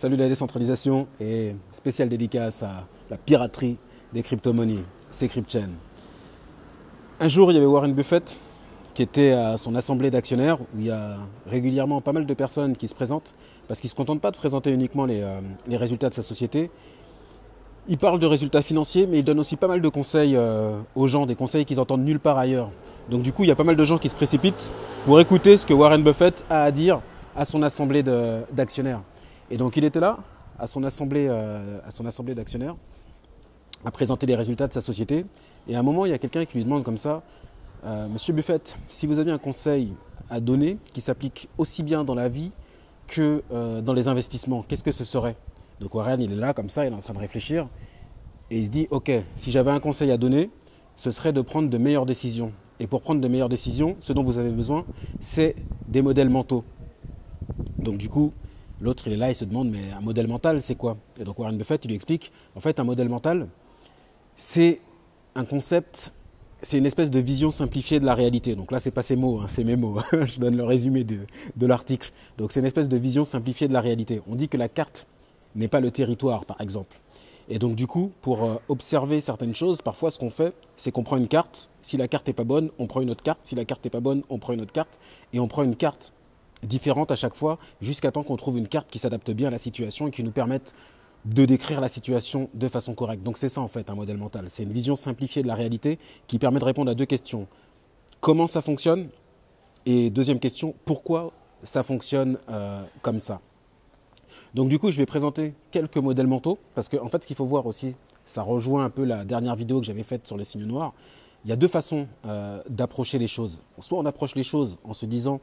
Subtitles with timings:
[0.00, 3.76] salut la décentralisation et spéciale dédicace à la piraterie
[4.14, 5.68] des crypto-monnaies, c'est CryptChain.
[7.20, 8.38] Un jour, il y avait Warren Buffett
[8.94, 12.78] qui était à son assemblée d'actionnaires où il y a régulièrement pas mal de personnes
[12.78, 13.34] qui se présentent
[13.68, 16.22] parce qu'il ne se contente pas de présenter uniquement les, euh, les, résultats de sa
[16.22, 16.70] société.
[17.86, 21.08] Il parle de résultats financiers, mais il donne aussi pas mal de conseils euh, aux
[21.08, 22.70] gens, des conseils qu'ils entendent nulle part ailleurs.
[23.10, 24.72] Donc du coup, il y a pas mal de gens qui se précipitent
[25.04, 27.02] pour écouter ce que Warren Buffett a à dire
[27.36, 29.02] à son assemblée d'actionnaires.
[29.50, 30.18] Et donc il était là,
[30.58, 32.76] à son assemblée, euh, à son assemblée d'actionnaires,
[33.84, 35.26] à présenter les résultats de sa société.
[35.68, 37.22] Et à un moment, il y a quelqu'un qui lui demande comme ça,
[37.84, 39.92] euh, Monsieur Buffett, si vous aviez un conseil
[40.28, 42.52] à donner qui s'applique aussi bien dans la vie
[43.06, 45.36] que euh, dans les investissements, qu'est-ce que ce serait?
[45.80, 47.66] Donc Warren, il est là comme ça, il est en train de réfléchir.
[48.50, 50.50] Et il se dit, ok, si j'avais un conseil à donner,
[50.96, 52.52] ce serait de prendre de meilleures décisions.
[52.78, 54.84] Et pour prendre de meilleures décisions, ce dont vous avez besoin,
[55.20, 55.56] c'est
[55.88, 56.64] des modèles mentaux.
[57.78, 58.32] Donc du coup,
[58.80, 60.96] l'autre il est là, il se demande mais un modèle mental c'est quoi?
[61.18, 63.48] Et donc Warren Buffett il lui explique en fait un modèle mental
[64.40, 64.80] c'est
[65.34, 66.12] un concept,
[66.62, 68.56] c'est une espèce de vision simplifiée de la réalité.
[68.56, 69.98] Donc là c'est pas ces mots, hein, c'est mes mots.
[70.26, 71.26] Je donne le résumé de,
[71.66, 72.10] l'article.
[72.38, 74.22] Donc c'est une espèce de vision simplifiée de la réalité.
[74.28, 75.06] On dit que la carte
[75.54, 76.96] n'est pas le territoire par exemple.
[77.48, 81.02] Et donc du coup, pour euh, observer certaines choses, parfois ce qu'on fait, c'est qu'on
[81.02, 81.68] prend une carte.
[81.82, 83.40] Si la carte n'est pas bonne, on prend une autre carte.
[83.42, 84.98] Si la carte n'est pas bonne, on prend une autre carte.
[85.32, 86.12] Et on prend une carte
[86.62, 89.58] différentes à chaque fois, jusqu'à temps qu'on trouve une carte qui s'adapte bien à la
[89.58, 90.74] situation et qui nous permette
[91.24, 93.22] de décrire la situation de façon correcte.
[93.22, 94.46] Donc c'est ça en fait un modèle mental.
[94.48, 97.46] C'est une vision simplifiée de la réalité qui permet de répondre à deux questions.
[98.20, 99.08] Comment ça fonctionne?
[99.86, 103.40] Et deuxième question, pourquoi ça fonctionne euh, comme ça?
[104.54, 107.36] Donc du coup, je vais présenter quelques modèles mentaux, parce qu'en en fait, ce qu'il
[107.36, 107.94] faut voir aussi,
[108.26, 110.92] ça rejoint un peu la dernière vidéo que j'avais faite sur les signes noirs.
[111.44, 113.62] Il y a deux façons euh, d'approcher les choses.
[113.78, 115.40] Soit on approche les choses en se disant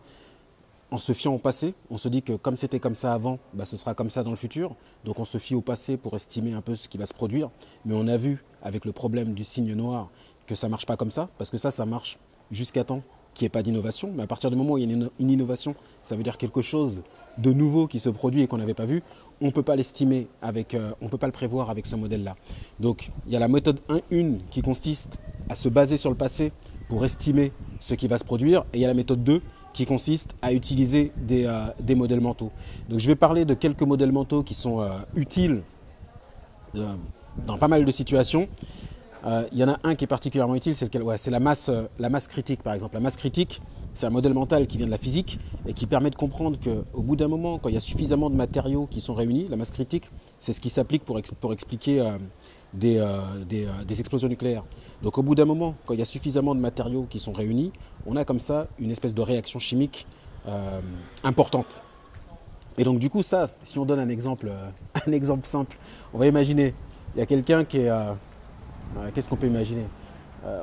[0.92, 3.66] en se fiant au passé, on se dit que comme c'était comme ça avant, bah,
[3.66, 4.76] ce sera comme ça dans le futur.
[5.04, 7.50] Donc on se fie au passé pour estimer un peu ce qui va se produire.
[7.86, 10.10] Mais on a vu avec le problème du signe noir
[10.46, 12.18] que ça ne marche pas comme ça, parce que ça, ça marche
[12.52, 13.02] jusqu'à temps
[13.34, 14.12] qu'il n'y ait pas d'innovation.
[14.16, 16.62] Mais à partir du moment où il y a une innovation, ça veut dire quelque
[16.62, 17.04] chose
[17.38, 19.04] de nouveau qui se produit et qu'on n'avait pas vu.
[19.42, 22.36] On ne peut pas l'estimer avec, euh, on peut pas le prévoir avec ce modèle-là.
[22.80, 26.52] Donc il y a la méthode 1-1 qui consiste à se baser sur le passé
[26.88, 29.42] pour estimer ce qui va se produire, et il y a la méthode 2
[29.78, 32.52] qui consiste à utiliser euh, des, modèles mentaux.
[32.90, 35.62] Donc je vais parler de quelques modèles mentaux qui sont euh, utiles
[36.76, 36.96] euh,
[37.46, 38.48] dans pas mal de situations.
[39.52, 42.64] Il y en a un qui est particulièrement utile, c'est la, masse, la masse critique
[42.64, 42.94] par exemple.
[42.94, 43.62] La masse critique,
[43.94, 47.02] c'est un modèle mental qui vient de la physique et qui permet de comprendre qu'au
[47.02, 49.72] bout d'un moment, quand il y a suffisamment de matériaux qui sont réunis, la masse
[49.72, 50.06] critique,
[50.40, 51.20] c'est ce qui s'applique pour,
[51.52, 52.10] expliquer
[52.74, 53.04] des,
[53.48, 54.64] des, des explosions nucléaires.
[55.04, 57.72] Donc au bout d'un moment, quand il y a suffisamment de matériaux qui sont réunis,
[58.06, 60.08] on a comme ça une espèce de réaction chimique
[60.48, 60.80] euh,
[61.24, 61.82] importante.
[62.78, 64.70] Et donc du coup, ça, si on donne un exemple, euh,
[65.08, 65.78] un exemple simple,
[66.14, 66.74] on va imaginer,
[67.16, 67.90] il y a quelqu'un qui est...
[67.90, 68.14] Euh,
[69.14, 69.86] qu'est-ce qu'on peut imaginer?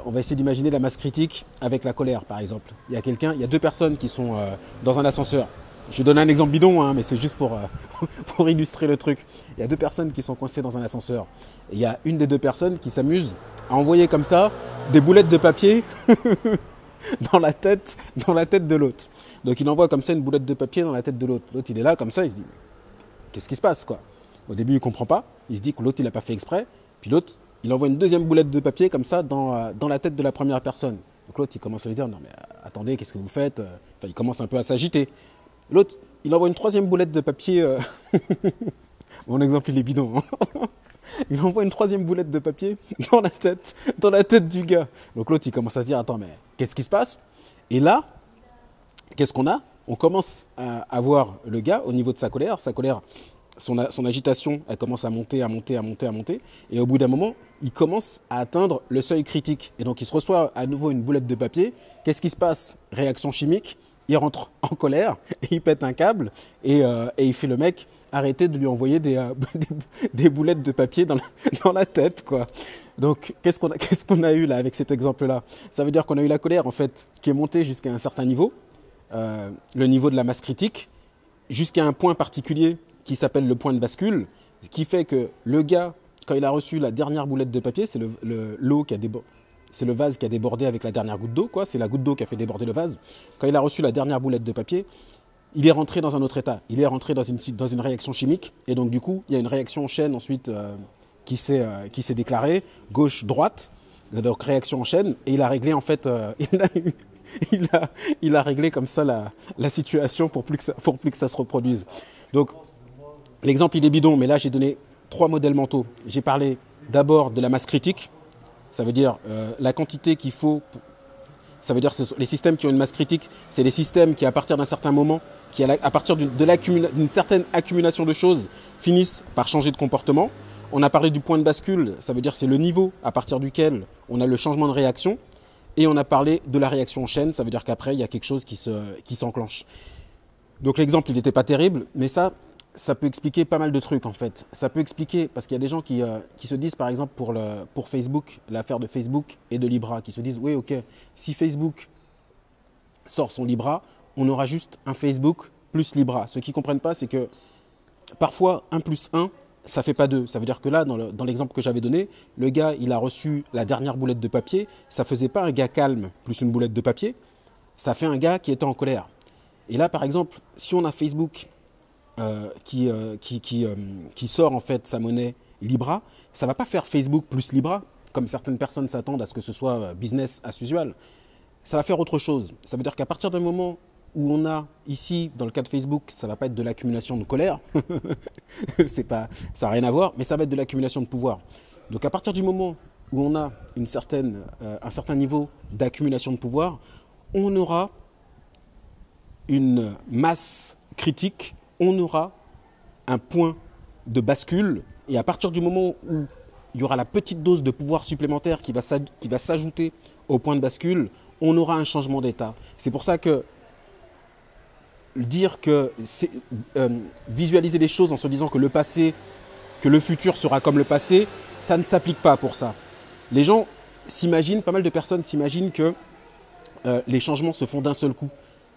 [0.07, 2.73] On va essayer d'imaginer la masse critique avec la colère, par exemple.
[2.89, 4.35] Il y a quelqu'un, il y a deux personnes qui sont
[4.83, 5.47] dans un ascenseur.
[5.91, 7.59] Je donne un exemple bidon, hein, mais c'est juste pour,
[8.27, 9.19] pour illustrer le truc.
[9.57, 11.27] Il y a deux personnes qui sont coincées dans un ascenseur.
[11.71, 13.35] Et il y a une des deux personnes qui s'amuse
[13.71, 14.51] à envoyer comme ça
[14.93, 15.83] des boulettes de papier
[17.33, 17.97] dans la tête,
[18.27, 19.07] dans la tête de l'autre.
[19.45, 21.45] Donc il envoie comme ça une boulette de papier dans la tête de l'autre.
[21.55, 22.45] L'autre il est là comme ça, il se dit
[23.33, 23.99] qu'est-ce qui se passe quoi?
[24.49, 26.67] Au début il comprend pas, il se dit que l'autre il n'a pas fait exprès,
[27.01, 29.99] puis l'autre il envoie une deuxième boulette de papier comme ça dans, euh, dans la
[29.99, 30.99] tête de la première personne.
[31.27, 33.61] Donc l'autre il commence à lui dire non mais euh, attendez qu'est-ce que vous faites
[33.61, 35.09] Enfin il commence un peu à s'agiter.
[35.71, 37.61] L'autre il envoie une troisième boulette de papier.
[37.61, 37.79] Euh,
[39.27, 40.11] Mon exemple il est bidon.
[40.17, 40.61] Hein.
[41.31, 42.77] il envoie une troisième boulette de papier
[43.13, 44.89] dans la tête, dans la tête du gars.
[45.17, 47.21] Donc l'autre, il commence à se dire, attends, mais qu'est-ce qui se passe?
[47.71, 48.05] Et là,
[49.17, 49.61] qu'est-ce qu'on a?
[49.87, 52.59] On commence à voir le gars au niveau de sa colère.
[52.59, 53.03] Sa colère,
[53.59, 56.41] son, son, agitation, elle commence à monter, à monter, à monter, à monter.
[56.71, 59.75] Et au bout d'un moment, il commence à atteindre le seuil critique.
[59.79, 61.75] Et donc, il se reçoit à nouveau une boulette de papier.
[62.03, 62.79] Qu'est-ce qui se passe?
[62.93, 63.77] Réaction chimique
[64.09, 66.31] il rentre en colère et il pète un câble
[66.63, 69.35] et, euh, et il fait le mec arrêter de lui envoyer des, euh,
[70.15, 71.23] des, boulettes de papier dans la,
[71.65, 72.47] dans la tête quoi.
[72.99, 75.43] Donc qu'est-ce qu'on a, qu'est-ce a eu là avec cet exemple-là?
[75.71, 77.99] Ça veut dire qu'on a eu la colère en fait qui est montée jusqu'à un
[77.99, 78.53] certain niveau,
[79.13, 80.89] euh, le niveau de la masse critique,
[81.51, 84.27] jusqu'à un point particulier qui s'appelle le point de bascule,
[84.71, 85.95] qui fait que le gars
[86.27, 89.27] quand il a reçu la dernière boulette de papier, c'est le, l'eau qui a débordé
[89.75, 91.67] c'est le vase qui a débordé avec la dernière goutte d'eau, quoi.
[91.67, 92.99] C'est la goutte d'eau qui a fait déborder le vase.
[93.39, 94.87] Quand il a reçu la dernière boulette de papier,
[95.55, 96.61] il est rentré dans un autre état.
[96.69, 98.53] Il est rentré dans une, dans une réaction chimique.
[98.67, 100.75] Et donc, du coup, il y a une réaction en chaîne ensuite euh,
[101.25, 102.63] qui s'est euh, déclarée,
[102.93, 103.73] gauche-droite.
[104.13, 105.17] Donc, réaction en chaîne.
[105.27, 106.33] Et il a réglé, en fait, euh,
[107.53, 107.91] il, a,
[108.23, 111.37] il, a, réglé comme ça la, la situation pour plus, pour plus que ça se
[111.37, 111.85] reproduise.
[112.33, 112.51] Donc,
[113.45, 114.79] L'exemple, il est bidon, mais là, j'ai donné
[115.11, 115.85] trois modèles mentaux.
[116.07, 116.57] J'ai parlé
[116.91, 118.11] d'abord de la masse critique,
[118.75, 120.61] ça veut dire euh, la quantité qu'il faut.
[121.63, 124.27] Ça veut dire que les systèmes qui ont une masse critique, c'est les systèmes qui,
[124.27, 125.21] à partir d'un certain moment,
[125.53, 128.47] qui, à partir d'une certaine accumulation de choses,
[128.81, 130.31] finissent par changer de comportement.
[130.73, 133.39] On a parlé du point de bascule, ça veut dire c'est le niveau à partir
[133.39, 135.19] duquel on a le changement de réaction.
[135.77, 138.05] Et on a parlé de la réaction en chaîne, ça veut dire qu'après, il y
[138.05, 138.57] a quelque chose qui
[139.17, 139.59] s'enclenche.
[139.61, 142.33] Qui Donc l'exemple, il n'était pas terrible, mais ça,
[142.75, 144.47] ça peut expliquer pas mal de trucs en fait.
[144.53, 146.89] Ça peut expliquer, parce qu'il y a des gens qui, euh, qui, se disent par
[146.89, 150.55] exemple pour, le, pour Facebook, l'affaire de Facebook et de Libra, qui se disent oui
[150.55, 150.75] ok,
[151.15, 151.89] si Facebook
[153.07, 153.83] sort son Libra,
[154.17, 156.27] on aura juste un Facebook plus Libra.
[156.27, 157.29] Ce qu'ils ne comprennent pas, c'est que
[158.19, 159.31] parfois 1 plus 1,
[159.65, 160.27] ça fait pas 2.
[160.27, 163.45] Ça veut dire que là, dans l'exemple que j'avais donné, le gars, il a reçu
[163.53, 166.81] la dernière boulette de papier, ça faisait pas un gars calme plus une boulette de
[166.81, 167.15] papier,
[167.77, 169.09] ça fait un gars qui était en colère.
[169.69, 171.49] Et là, par exemple, si on a Facebook
[172.21, 173.77] euh, qui, euh, euh,
[174.15, 176.01] qui, sort en fait sa monnaie Libra,
[176.33, 177.83] ça ne va pas faire Facebook plus Libra,
[178.13, 180.95] comme certaines personnes s'attendent à ce que ce soit business as usual.
[181.65, 182.55] Ça va faire autre chose.
[182.65, 183.79] Ça veut dire qu'à partir d'un moment
[184.15, 186.63] où on a ici, dans le cas de Facebook, ça ne va pas être de
[186.63, 187.59] l'accumulation de colère,
[189.09, 191.41] pas, ça n'a rien à voir, mais ça va être de l'accumulation de pouvoir.
[191.91, 192.77] Donc à partir du moment
[193.13, 196.79] où on a une certaine, un certain niveau d'accumulation de pouvoir,
[197.35, 197.91] on aura
[199.49, 202.33] une masse critique on aura
[203.07, 203.57] un point
[204.07, 206.27] de bascule et à partir du moment où
[206.75, 209.93] il y aura la petite dose de pouvoir supplémentaire qui va s'ajouter
[210.29, 211.11] au point de bascule,
[211.41, 212.55] on aura un changement d'état.
[212.79, 213.45] C'est pour ça que
[215.17, 215.93] dire que
[216.77, 216.89] euh,
[217.29, 219.15] visualiser les choses en se disant que le passé,
[219.81, 221.29] que le futur sera comme le passé,
[221.61, 222.75] ça ne s'applique pas pour ça.
[223.31, 223.67] Les gens
[224.09, 225.95] s'imaginent, pas mal de personnes s'imaginent que
[226.87, 228.29] euh, les changements se font d'un seul coup.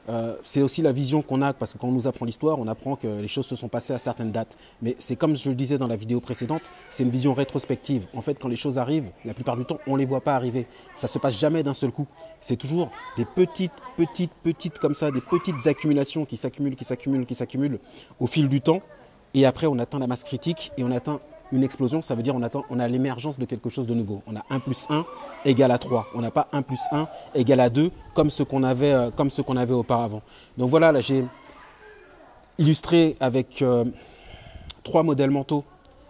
[0.10, 2.68] Euh, c'est aussi la vision qu'on a, parce que quand on nous apprend l'histoire, on
[2.68, 4.58] apprend que les choses se sont passées à certaines dates.
[4.82, 8.08] Mais c'est comme je le disais dans la vidéo précédente, c'est une vision rétrospective.
[8.14, 10.36] En fait, quand les choses arrivent, la plupart du temps, on ne les voit pas
[10.36, 10.66] arriver.
[10.96, 12.08] Ça ne se passe jamais d'un seul coup.
[12.42, 17.26] C'est toujours des petites, petites, petites comme ça, des petites accumulations qui s'accumulent, qui s'accumulent,
[17.26, 17.80] qui s'accumulent
[18.20, 18.82] au fil du temps.
[19.34, 21.20] Et après, on atteint la masse critique et on atteint
[21.52, 24.22] une explosion, ça veut dire on, attend, on a l'émergence de quelque chose de nouveau.
[24.28, 25.06] On a 1 plus 1
[25.46, 26.08] égale à 3.
[26.14, 29.30] On n'a pas 1 plus 1 égale à 2 comme ce qu'on avait, euh, comme
[29.30, 30.22] ce qu'on avait auparavant.
[30.58, 31.24] Donc voilà, là j'ai
[32.58, 33.86] illustré avec euh,
[34.84, 35.64] trois modèles mentaux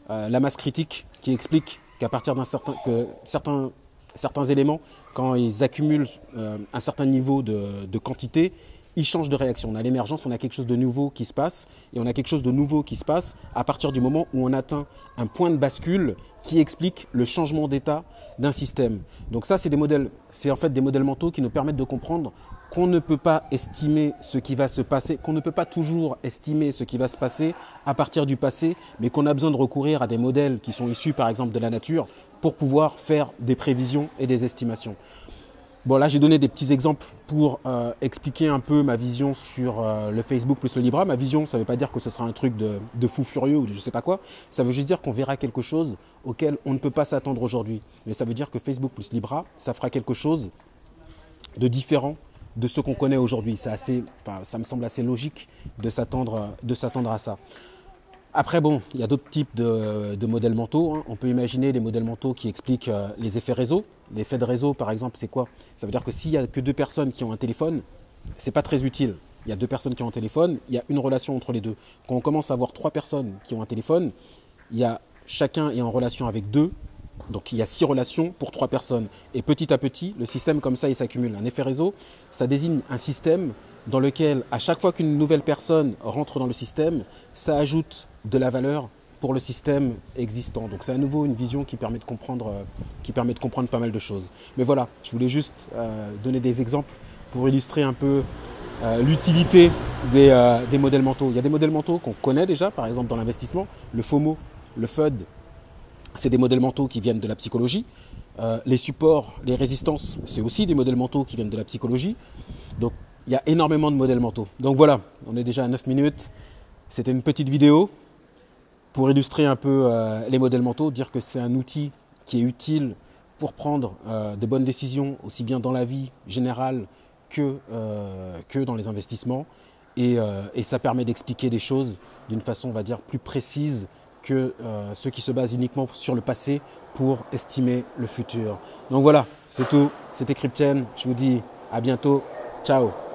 [0.10, 3.72] euh, la masse critique qui explique qu'à partir d'un certain, que certains,
[4.16, 4.80] certains éléments,
[5.14, 8.54] quand ils accumulent un certain niveau de quantité,
[8.98, 9.70] il change de réaction.
[9.72, 12.14] On a l'émergence, on a quelque chose de nouveau qui se passe, et on a
[12.14, 15.28] quelque chose de nouveau qui se passe à partir du moment où on atteint un
[15.28, 18.04] point de bascule qui explique le changement d'état
[18.40, 19.02] d'un système.
[19.32, 21.84] Donc ça, c'est des modèles, c'est en fait des modèles mentaux qui nous permettent de
[21.84, 22.34] comprendre
[22.72, 26.18] qu'on ne peut pas estimer ce qui va se passer, qu'on ne peut pas toujours
[26.24, 27.54] estimer ce qui va se passer
[27.86, 30.90] à partir du passé, mais qu'on a besoin de recourir à des modèles qui sont
[30.90, 32.08] issus par exemple de la nature
[32.42, 34.96] pour pouvoir faire des prévisions et des estimations.
[35.88, 39.80] Bon, là, j'ai donné des petits exemples pour euh, expliquer un peu ma vision sur
[39.80, 41.06] euh, le Facebook plus le Libra.
[41.06, 43.56] Ma vision, ça ne veut pas dire que ce sera un truc de, fou furieux
[43.56, 44.20] ou de je ne sais pas quoi.
[44.52, 45.96] Ça veut juste dire qu'on verra quelque chose
[46.26, 47.82] auquel on ne peut pas s'attendre aujourd'hui.
[48.06, 50.50] Mais ça veut dire que Facebook plus Libra, ça fera quelque chose
[51.56, 52.18] de différent
[52.58, 53.56] de ce qu'on connaît aujourd'hui.
[53.56, 53.78] ça
[54.58, 55.48] me semble assez logique
[55.80, 56.52] de s'attendre
[57.10, 57.38] à ça.
[58.40, 60.94] Après, bon, il y a d'autres types de, modèles mentaux.
[60.94, 61.04] Hein.
[61.08, 63.84] On peut imaginer des modèles mentaux qui expliquent euh, les effets réseau.
[64.14, 65.48] L'effet de réseau, par exemple, c'est quoi?
[65.76, 67.82] Ça veut dire que s'il n'y a que deux personnes qui ont un téléphone,
[68.38, 69.16] c'est pas très utile.
[69.48, 71.52] Il y a deux personnes qui ont un téléphone, il y a une relation entre
[71.52, 71.76] les deux.
[72.08, 74.12] Quand on commence à avoir trois personnes qui ont un téléphone,
[74.72, 76.72] il y a chacun est en relation avec deux,
[77.32, 79.08] donc il y a six relations pour trois personnes.
[79.34, 81.36] Et petit à petit, le système comme ça, il s'accumule.
[81.42, 81.96] Un effet réseau,
[82.32, 83.54] ça désigne un système
[83.88, 87.04] dans lequel, à chaque fois qu'une nouvelle personne rentre dans le système,
[87.34, 88.90] ça ajoute de la valeur
[89.20, 90.68] pour le système existant.
[90.68, 92.64] Donc c'est à nouveau une vision qui permet de comprendre, euh,
[93.04, 94.30] qui permet de comprendre pas mal de choses.
[94.58, 96.94] Mais voilà, je voulais juste euh, donner des exemples
[97.32, 98.22] pour illustrer un peu
[98.84, 99.72] euh, l'utilité
[100.12, 101.30] des, des, modèles mentaux.
[101.30, 103.66] Il y a des modèles mentaux qu'on connaît déjà, par exemple dans l'investissement.
[103.94, 104.38] Le FOMO,
[104.78, 105.24] le FUD,
[106.16, 107.86] c'est des modèles mentaux qui viennent de la psychologie.
[108.66, 112.16] les supports, les résistances, c'est aussi des modèles mentaux qui viennent de la psychologie.
[112.80, 112.94] Donc
[113.28, 114.48] il y a énormément de modèles mentaux.
[114.60, 116.32] Donc voilà, on est déjà à 9 minutes.
[116.90, 117.90] C'était une petite vidéo
[118.94, 121.92] pour illustrer un peu euh, les modèles mentaux, dire que c'est un outil
[122.26, 122.96] qui est utile
[123.38, 126.88] pour prendre euh, de bonnes décisions, aussi bien dans la vie générale
[127.30, 129.46] que, euh, que dans les investissements.
[129.98, 130.18] Et,
[130.54, 131.98] et ça permet d'expliquer des choses
[132.30, 133.88] d'une façon, on va dire, plus précise
[134.22, 134.54] que
[134.94, 136.62] ceux qui se basent uniquement sur le passé
[136.94, 138.60] pour estimer le futur.
[138.92, 139.90] Donc voilà, c'est tout.
[140.12, 140.84] C'était CryptChain.
[140.98, 141.42] Je vous dis
[141.72, 142.22] à bientôt.
[142.64, 143.07] Ciao